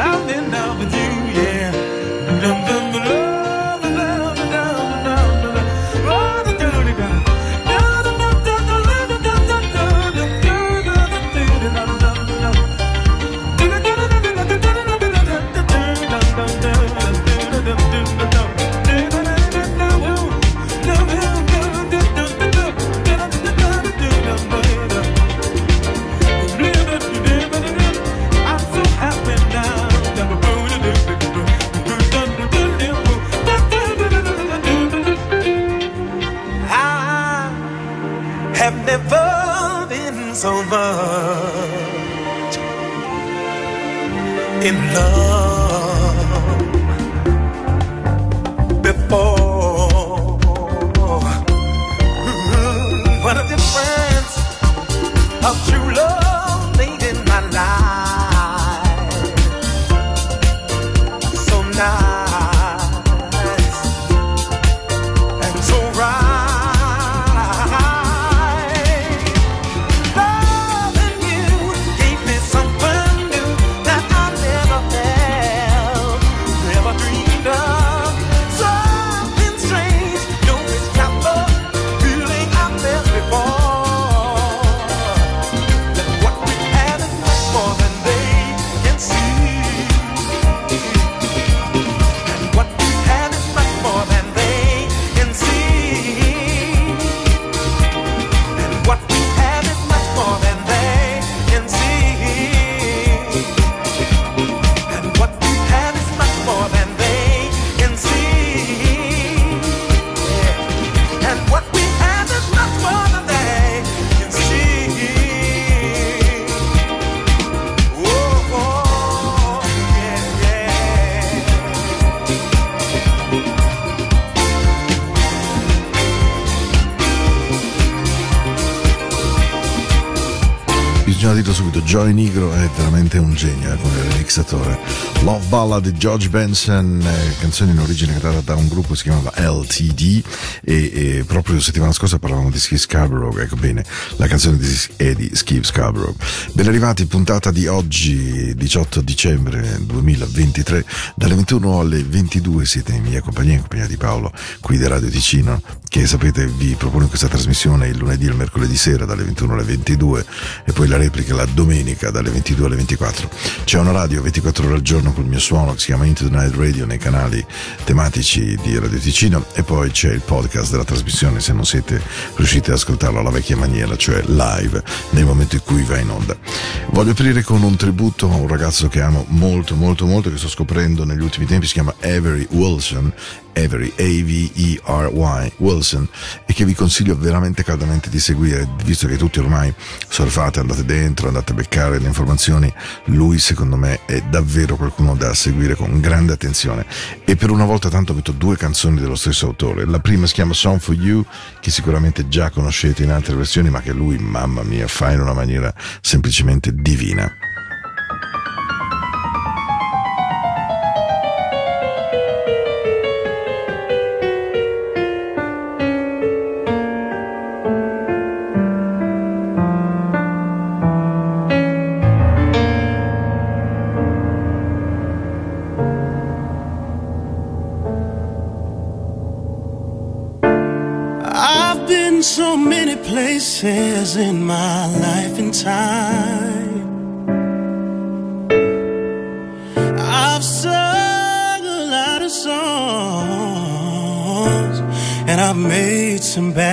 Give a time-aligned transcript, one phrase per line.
[0.00, 1.17] I'm in love with you.
[131.70, 134.78] Johnny Nigro è veramente un genio eh, come remixatore.
[135.22, 139.02] Love Ballad di George Benson, eh, canzone in origine cantata da un gruppo che si
[139.04, 140.22] chiamava LTD
[140.62, 143.84] e, e proprio settimana scorsa parlavamo di Steve Scarborough, ecco bene,
[144.16, 144.66] la canzone di,
[144.96, 146.14] è di Steve Scarborough.
[146.52, 150.84] Ben arrivati, puntata di oggi, 18 dicembre 2023,
[151.16, 155.08] dalle 21 alle 22 siete in mia compagnia, in compagnia di Paolo, qui da Radio
[155.08, 159.54] Ticino, che sapete vi propone questa trasmissione il lunedì e il mercoledì sera dalle 21
[159.54, 160.26] alle 22
[160.64, 163.28] e poi la replica la domenica dalle 22 alle 24.
[163.64, 166.30] C'è una radio 24 ore al giorno col mio suono che si chiama Into the
[166.30, 167.44] Night Radio nei canali
[167.82, 172.00] tematici di Radio Ticino e poi c'è il podcast della trasmissione se non siete
[172.36, 176.36] riusciti ad ascoltarlo alla vecchia maniera, cioè live nel momento in cui va in onda.
[176.90, 180.48] Voglio aprire con un tributo a un ragazzo che amo molto molto molto che sto
[180.48, 183.12] scoprendo negli ultimi tempi, si chiama Avery Wilson
[183.54, 186.08] Avery, A-V-E-R-Y, Wilson,
[186.46, 189.72] e che vi consiglio veramente caldamente di seguire, visto che tutti ormai
[190.08, 192.72] surfate, andate dentro, andate a beccare le informazioni,
[193.06, 196.86] lui secondo me è davvero qualcuno da seguire con grande attenzione.
[197.24, 199.84] E per una volta tanto ho avuto due canzoni dello stesso autore.
[199.84, 201.24] La prima si chiama Song for You,
[201.60, 205.32] che sicuramente già conoscete in altre versioni, ma che lui, mamma mia, fa in una
[205.32, 207.30] maniera semplicemente divina.
[233.60, 236.78] Places in my life and time.
[239.98, 242.58] I've sung a lot of songs
[245.28, 246.67] and I've made some bad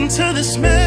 [0.00, 0.79] listen to this melody,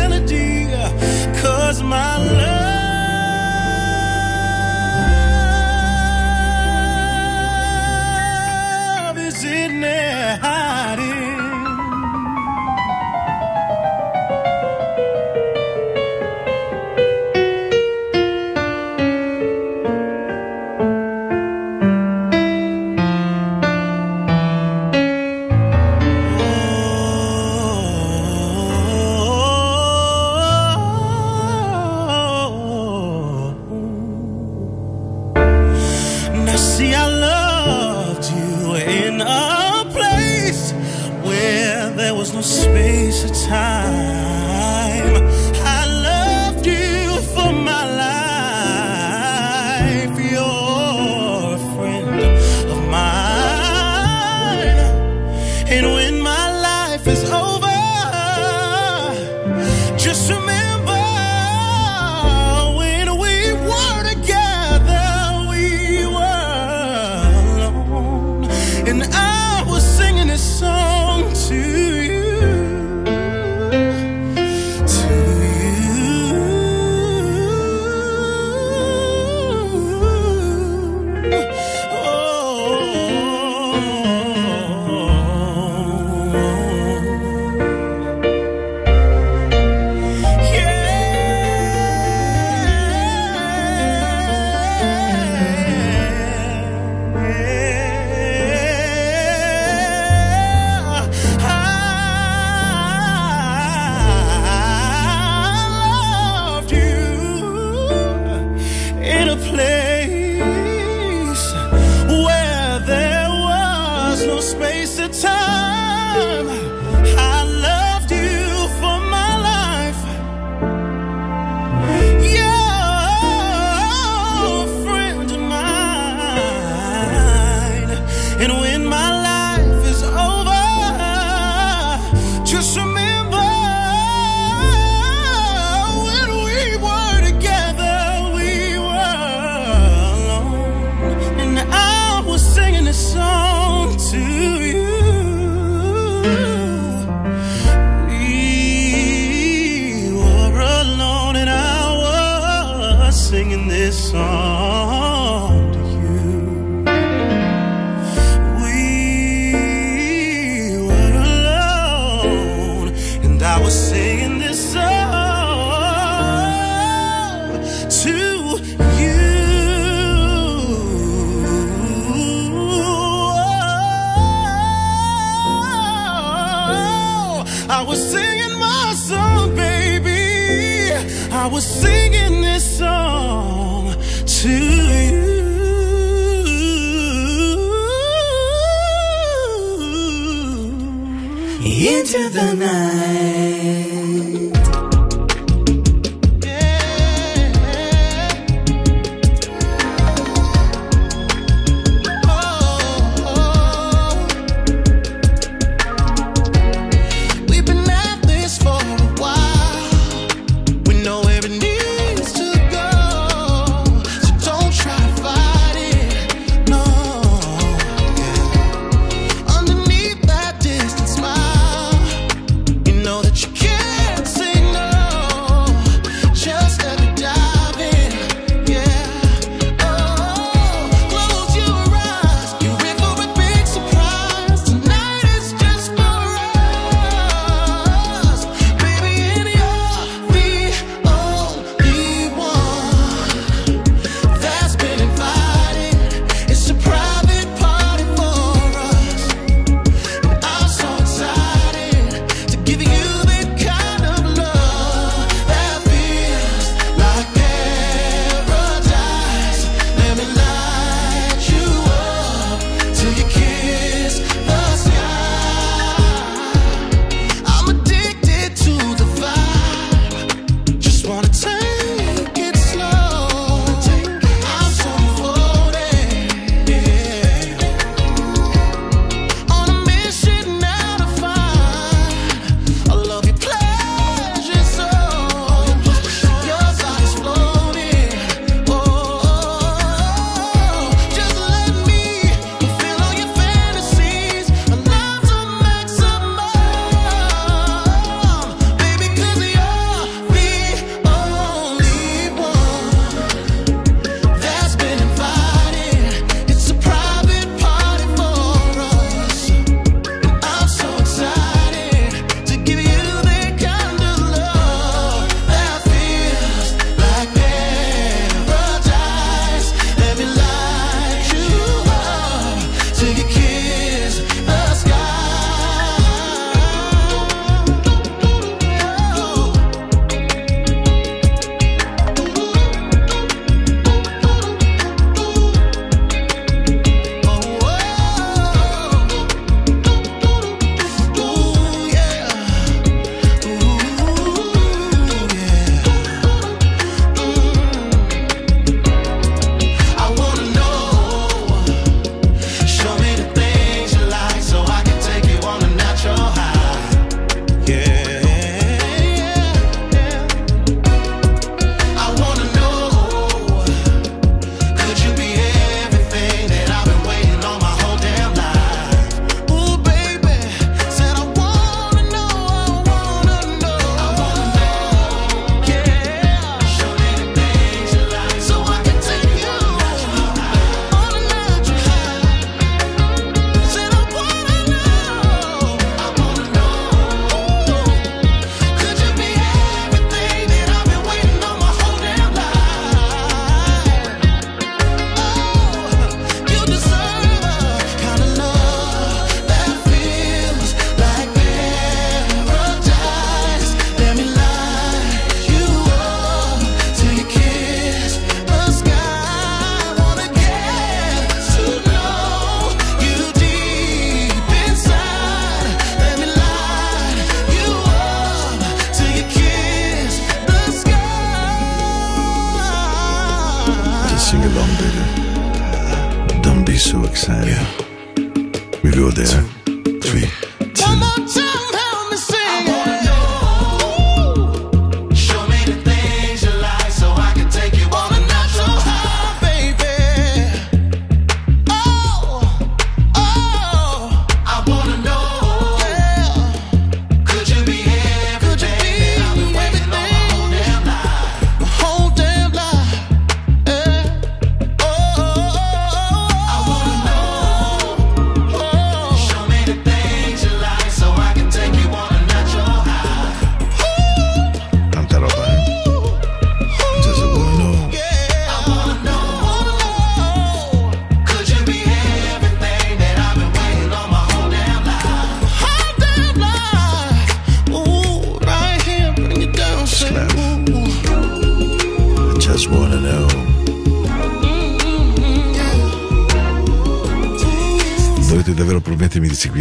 [192.51, 193.32] you.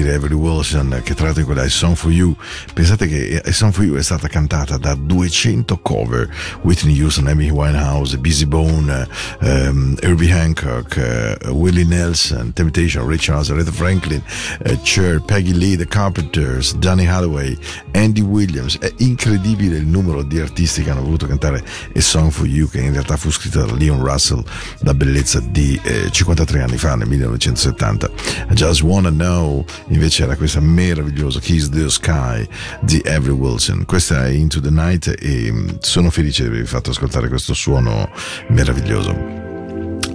[0.03, 2.35] Promettermi di seguire Avery Wilson che tra l'altro in quella I Song For You.
[2.75, 6.29] Pensate che I Song For You è stata cantata da 200 cover.
[6.63, 9.09] Whitney Houston, Amy Winehouse, Busy Bone
[9.41, 14.23] ehm, Herbie Hancock eh, Willie Nelson, Temptation, Ray Charles, Aretha Franklin
[14.65, 17.57] eh, Cher, Peggy Lee, The Carpenters Danny Hathaway,
[17.93, 18.79] Andy Williams.
[18.79, 21.63] È incredibile il numero di artisti che hanno voluto cantare
[21.95, 24.43] A Song For You che in realtà fu scritta da Leon Russell
[24.81, 28.11] la bellezza di eh, 53 anni fa nel 1970
[28.51, 32.47] I Just Wanna Know invece era questa meravigliosa Kiss the Sky
[32.81, 33.85] di Avery Wilson.
[33.85, 38.11] Questa è Into the Night e mm, sono felice di avervi fatto ascoltare questo suono
[38.49, 39.13] meraviglioso.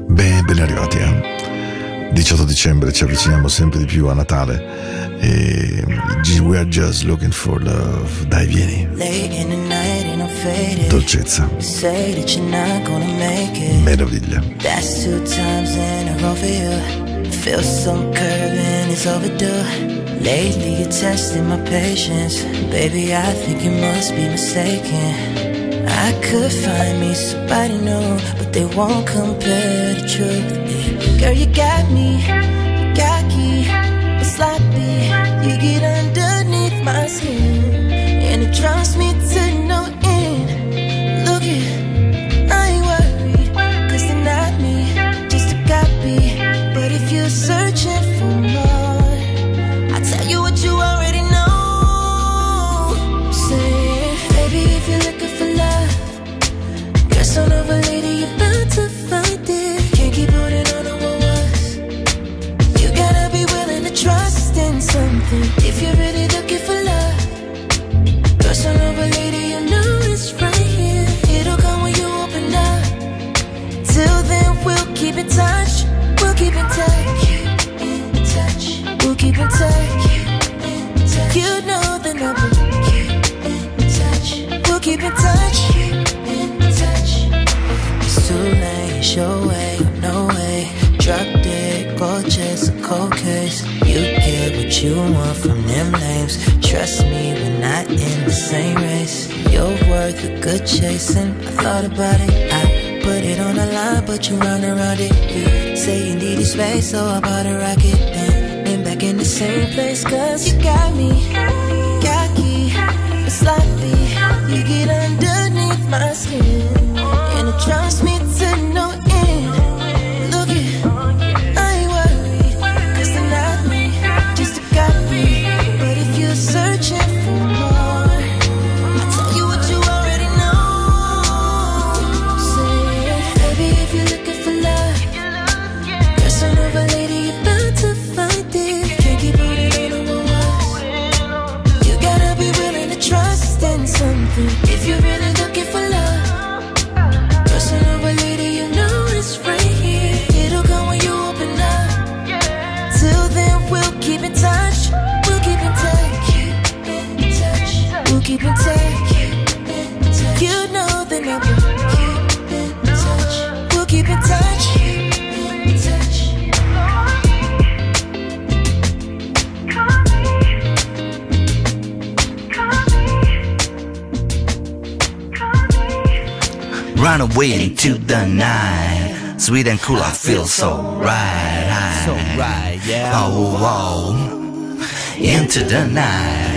[0.08, 2.10] Beh ben arrivati eh.
[2.14, 7.32] 18 dicembre ci avviciniamo sempre di più a Natale e mm, we are just looking
[7.32, 8.28] for love.
[8.28, 8.88] Dai vieni.
[10.88, 11.50] Dolcezza.
[13.84, 14.42] Meraviglia
[17.32, 19.64] Feel some curving, it's overdue.
[20.22, 22.44] Lately, you're testing my patience.
[22.72, 25.88] Baby, I think you must be mistaken.
[25.88, 31.20] I could find me somebody new, but they won't compare the truth.
[31.20, 32.22] Girl, you got me,
[32.96, 33.66] cocky,
[34.18, 34.96] but sloppy.
[35.46, 39.14] You get underneath my skin, and it drives me
[93.86, 96.38] You get what you want from them names.
[96.62, 99.30] Trust me, we're not in the same race.
[99.52, 101.32] You're worth a good chasing.
[101.48, 102.52] I thought about it.
[102.52, 105.14] I put it on the line, but you run around it.
[105.34, 107.98] You say you needed space, so I bought a rocket.
[108.16, 111.12] Then been back in the same place, cause you got me.
[112.02, 112.70] Cocky,
[113.30, 113.98] sloppy.
[114.52, 116.98] You get underneath my skin.
[117.38, 118.17] And it me
[179.48, 182.04] Sweet and cool, I feel so right.
[182.04, 183.14] So right, yeah.
[183.16, 186.57] Oh, oh, into the night.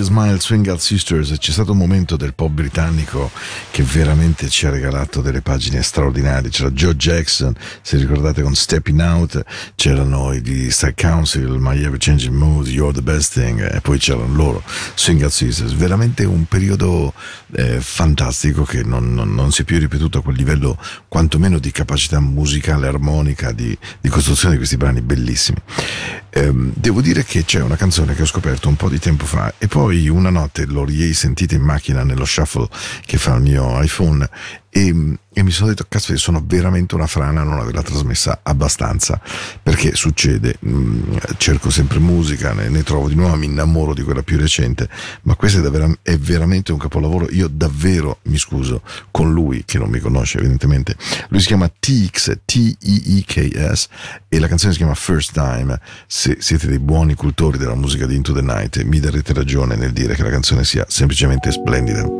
[0.00, 3.30] A Smile Swing Out Sisters c'è stato un momento del pop britannico
[3.70, 6.48] che veramente ci ha regalato delle pagine straordinarie.
[6.48, 11.98] C'era Joe Jackson se ricordate con Stepping Out c'erano i di Star Council My Ever
[11.98, 14.62] Changing Mood You're the Best Thing e poi c'erano loro
[14.94, 15.72] Swing Out Sisters.
[15.72, 17.12] Veramente un periodo
[17.52, 21.70] eh, fantastico che non, non- non si è più ripetuto a quel livello quantomeno di
[21.72, 25.58] capacità musicale armonica di, di costruzione di questi brani bellissimi
[26.32, 29.54] Ehm, devo dire che c'è una canzone che ho scoperto un po' di tempo fa
[29.58, 32.68] e poi una notte l'ho risentita in macchina nello shuffle
[33.04, 34.28] che fa il mio iPhone
[34.70, 39.20] e, e mi sono detto caspita sono veramente una frana a non averla trasmessa abbastanza
[39.62, 44.22] perché succede mm, cerco sempre musica ne, ne trovo di nuovo mi innamoro di quella
[44.22, 44.88] più recente
[45.22, 47.28] ma questa è, davvero- è veramente un capolavoro.
[47.30, 50.96] Io davvero mi scuso con lui che non mi conosce evidentemente
[51.28, 53.88] lui si chiama TX T-E-E-K-S
[54.28, 55.78] e la canzone si chiama First Time.
[56.06, 59.92] Se siete dei buoni cultori della musica di Into the Night mi darete ragione nel
[59.92, 62.19] dire che la canzone sia semplicemente splendida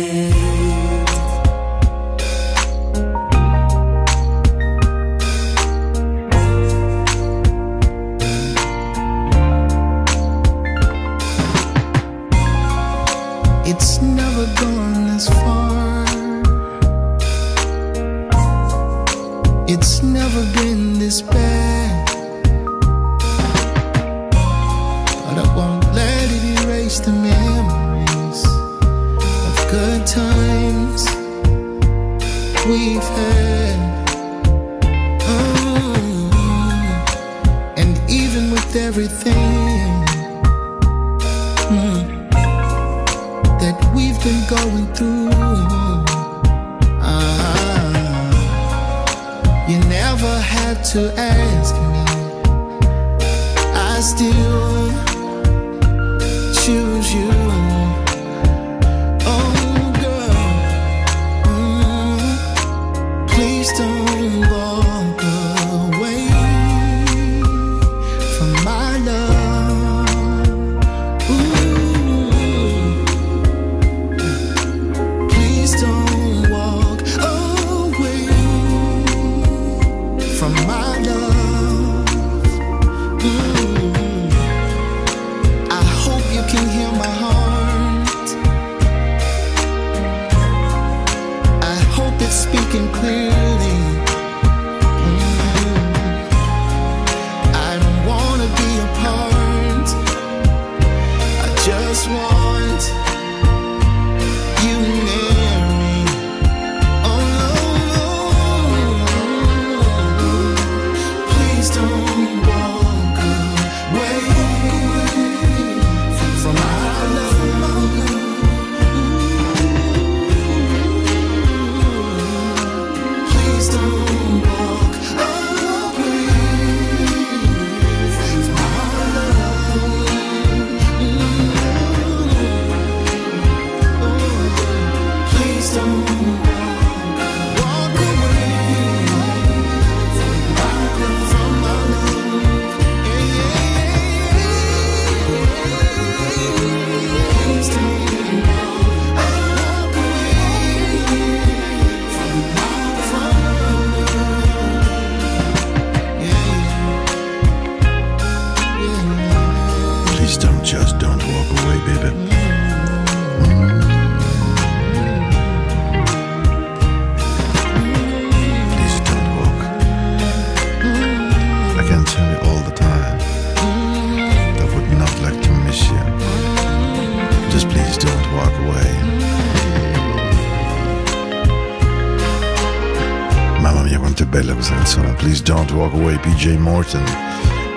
[186.57, 187.03] Morton.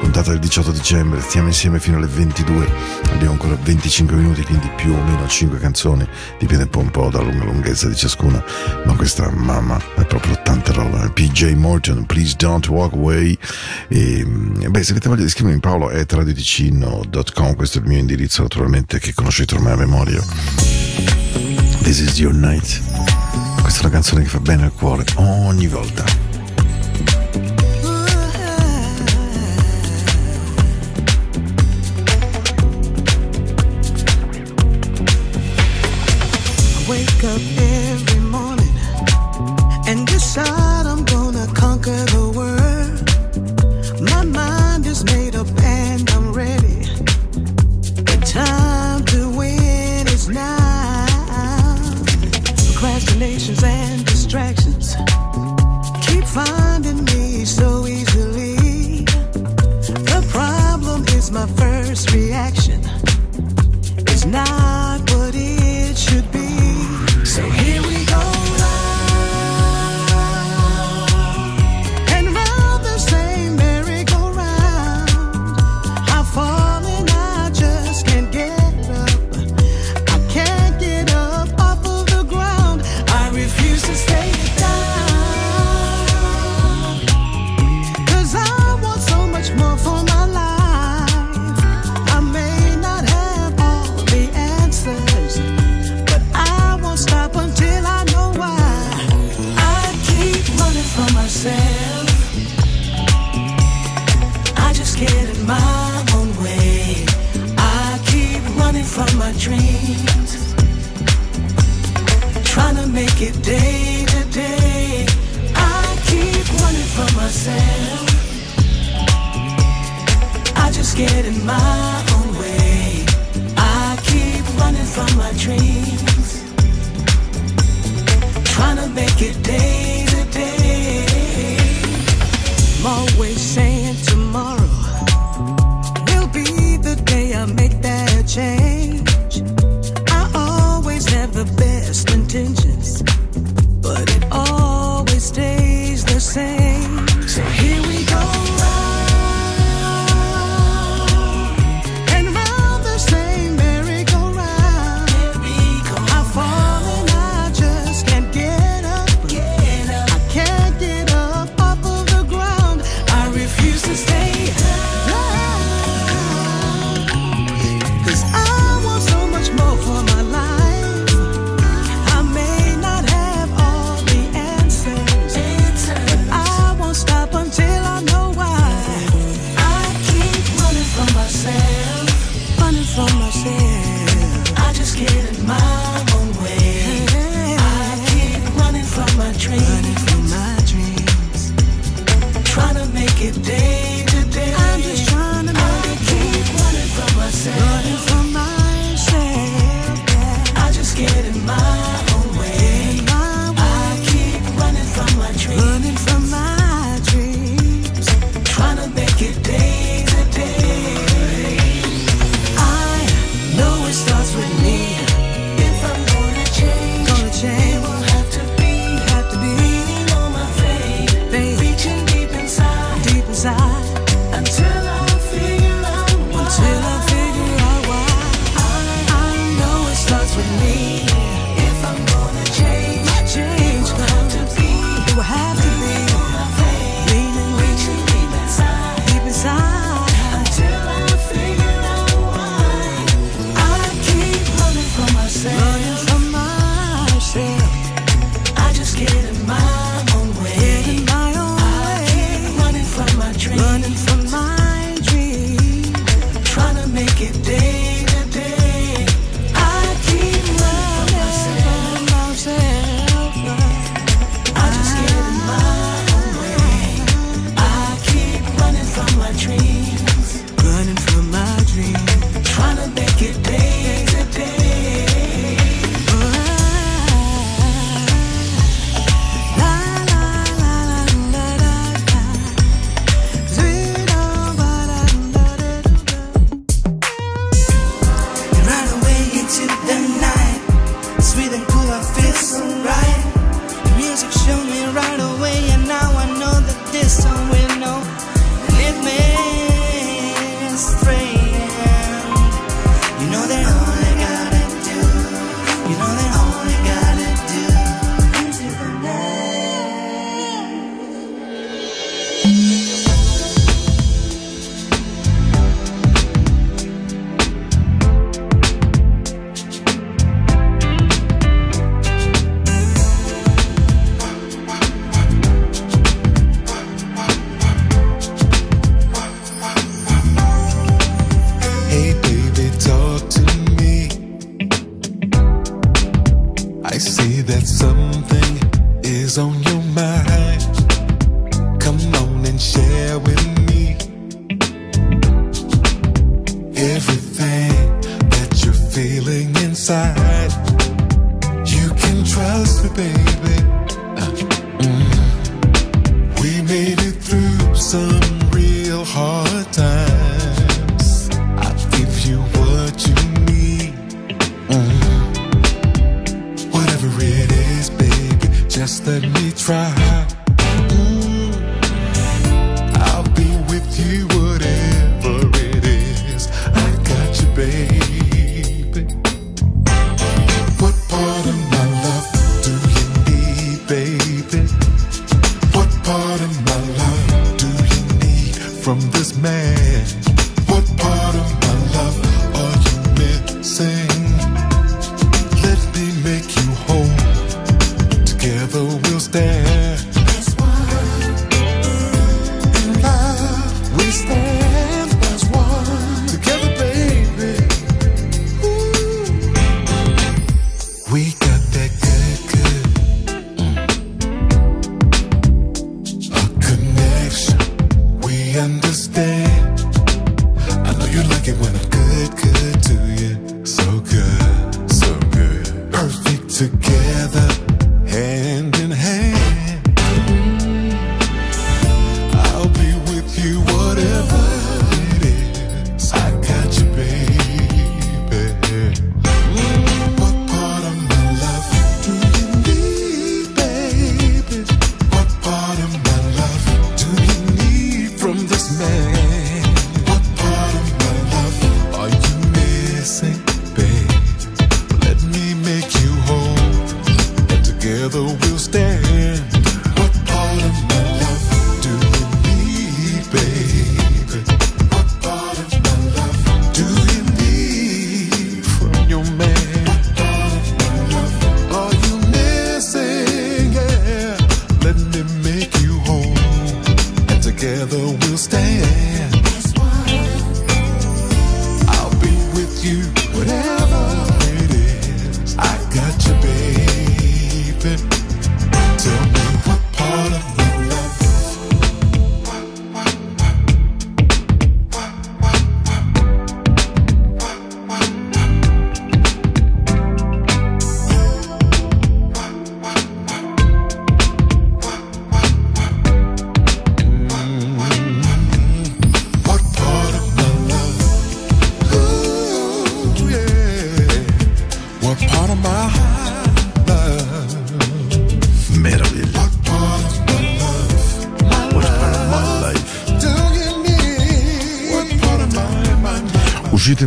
[0.01, 2.68] Puntata del 18 dicembre, stiamo insieme fino alle 22.
[3.12, 6.07] Abbiamo ancora 25 minuti, quindi più o meno 5 canzoni.
[6.39, 8.45] Dipende un po', un po' dalla lunga lunghezza di ciascuna.
[8.85, 11.09] Ma questa, mamma, è proprio tanta roba.
[11.09, 13.37] PJ Morton, Please Don't Walk Away.
[13.89, 17.55] E, beh, se avete voglia di scrivermi, Paolo è radioticino.com.
[17.55, 20.20] Questo è il mio indirizzo, naturalmente, che conoscete ormai a memoria.
[21.83, 22.83] This is your night.
[23.62, 26.24] Questa è una canzone che fa bene al cuore ogni volta.
[272.65, 273.74] Trying to make it day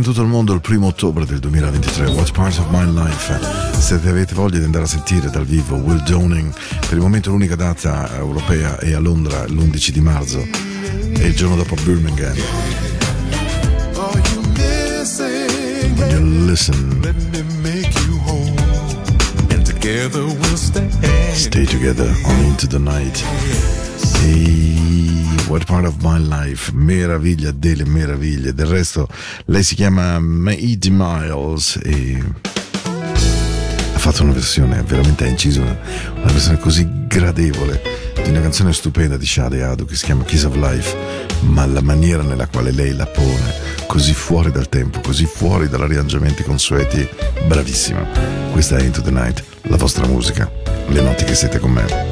[0.08, 3.38] tutto il mondo il primo ottobre del 2023, What Part of My Life.
[3.78, 6.50] Se avete voglia di andare a sentire dal vivo Will Downing,
[6.80, 11.56] per il momento l'unica data europea è a Londra l'11 di marzo e il giorno
[11.56, 12.34] dopo a Birmingham.
[13.92, 14.22] When
[16.10, 17.02] you listen,
[21.34, 23.22] stay together on Into the Night.
[24.24, 24.77] E
[25.48, 28.52] What Part of My Life, meraviglia delle meraviglie.
[28.52, 29.08] Del resto,
[29.46, 32.22] lei si chiama Maid Miles e
[33.94, 35.78] ha fatto una versione, veramente ha inciso una,
[36.16, 37.80] una versione così gradevole
[38.22, 40.94] di una canzone stupenda di Shade Adu che si chiama Kiss of Life,
[41.46, 43.54] ma la maniera nella quale lei la pone,
[43.86, 47.08] così fuori dal tempo, così fuori dagli arrangiamenti consueti,
[47.46, 48.06] bravissima.
[48.52, 50.50] Questa è Into the Night, la vostra musica,
[50.88, 52.07] le notti che siete con me.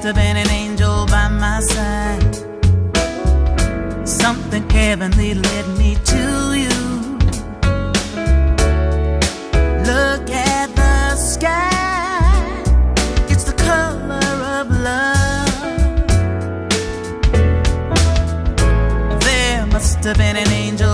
[0.00, 2.34] Must have been an angel by my side.
[4.08, 7.18] Something heavenly led me to you.
[9.84, 12.62] Look at the sky,
[13.28, 15.68] it's the color of love.
[19.20, 20.89] There must have been an angel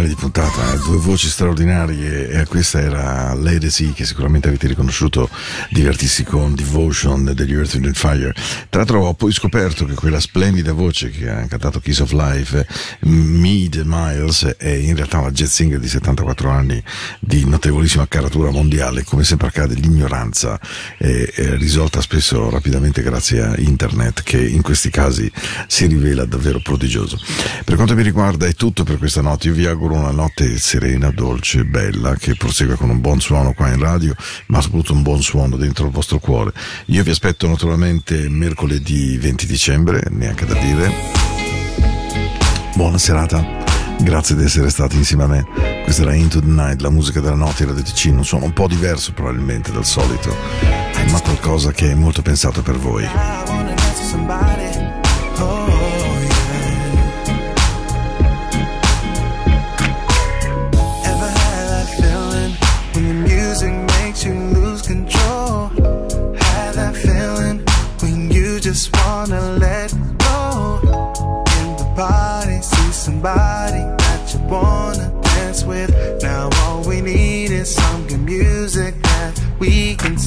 [0.00, 5.28] finale di puntata, eh, due voci straordinarie e questa era C che sicuramente avete riconosciuto
[5.70, 8.32] divertirsi con Devotion degli Earth and Fire.
[8.68, 12.58] Tra l'altro ho poi scoperto che quella splendida voce che ha cantato Kiss of Life,
[12.58, 12.66] eh,
[13.08, 16.82] Mead Miles, è in realtà una jazz singer di 74 anni
[17.18, 20.58] di notevolissima caratura mondiale, come sempre accade l'ignoranza
[20.96, 25.30] è, è risolta spesso rapidamente grazie a internet che in questi casi
[25.66, 27.18] si rivela davvero prodigioso.
[27.64, 30.58] Per quanto mi riguarda è tutto per questa notte, io vi auguro auguro una notte
[30.58, 34.14] serena, dolce, bella, che prosegua con un buon suono qua in radio,
[34.46, 36.52] ma soprattutto un buon suono dentro il vostro cuore.
[36.86, 40.92] Io vi aspetto naturalmente mercoledì 20 dicembre, neanche da dire.
[42.74, 43.58] Buona serata.
[43.98, 45.46] Grazie di essere stati insieme a me.
[45.82, 48.52] Questa era Into the Night, la musica della notte era di Ticino, un suono un
[48.52, 50.34] po' diverso probabilmente dal solito,
[51.10, 53.08] ma qualcosa che è molto pensato per voi.
[69.30, 72.60] wanna let go in the party.
[72.62, 75.90] See somebody that you wanna dance with.
[76.22, 80.18] Now all we need is some good music that we can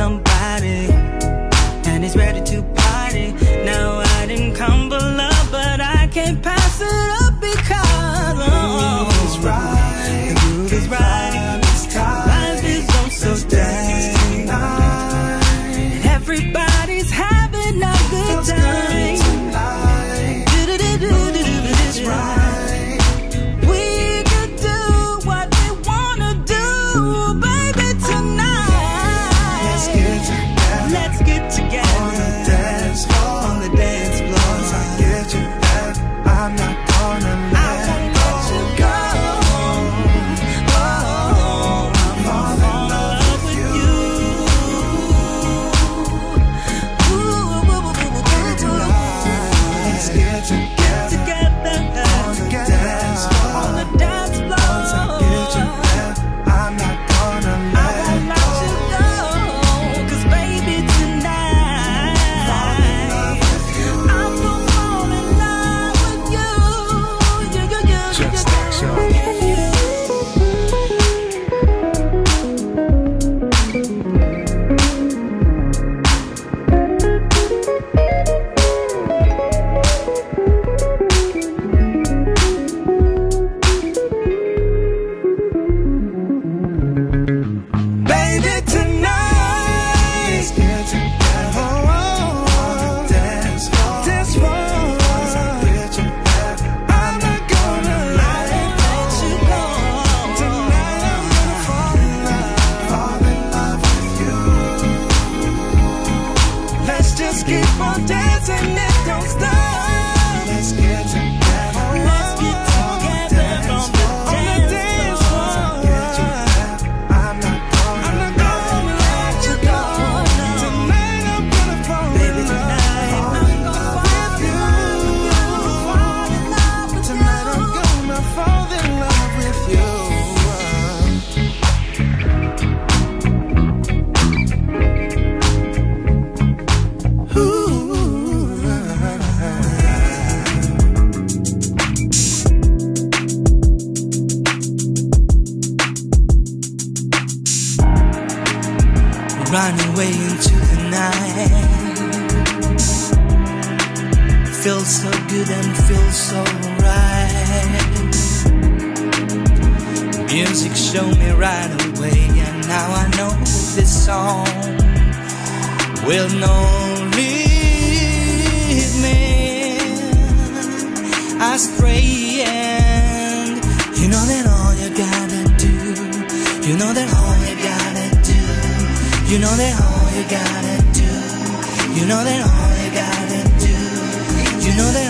[0.00, 0.29] some
[171.80, 173.56] praying.
[174.00, 175.74] You know that all you gotta do,
[176.68, 178.40] you know that all you gotta do,
[179.30, 181.10] you know that all you gotta do,
[181.96, 183.74] you know that all you gotta do,
[184.66, 185.09] you know that.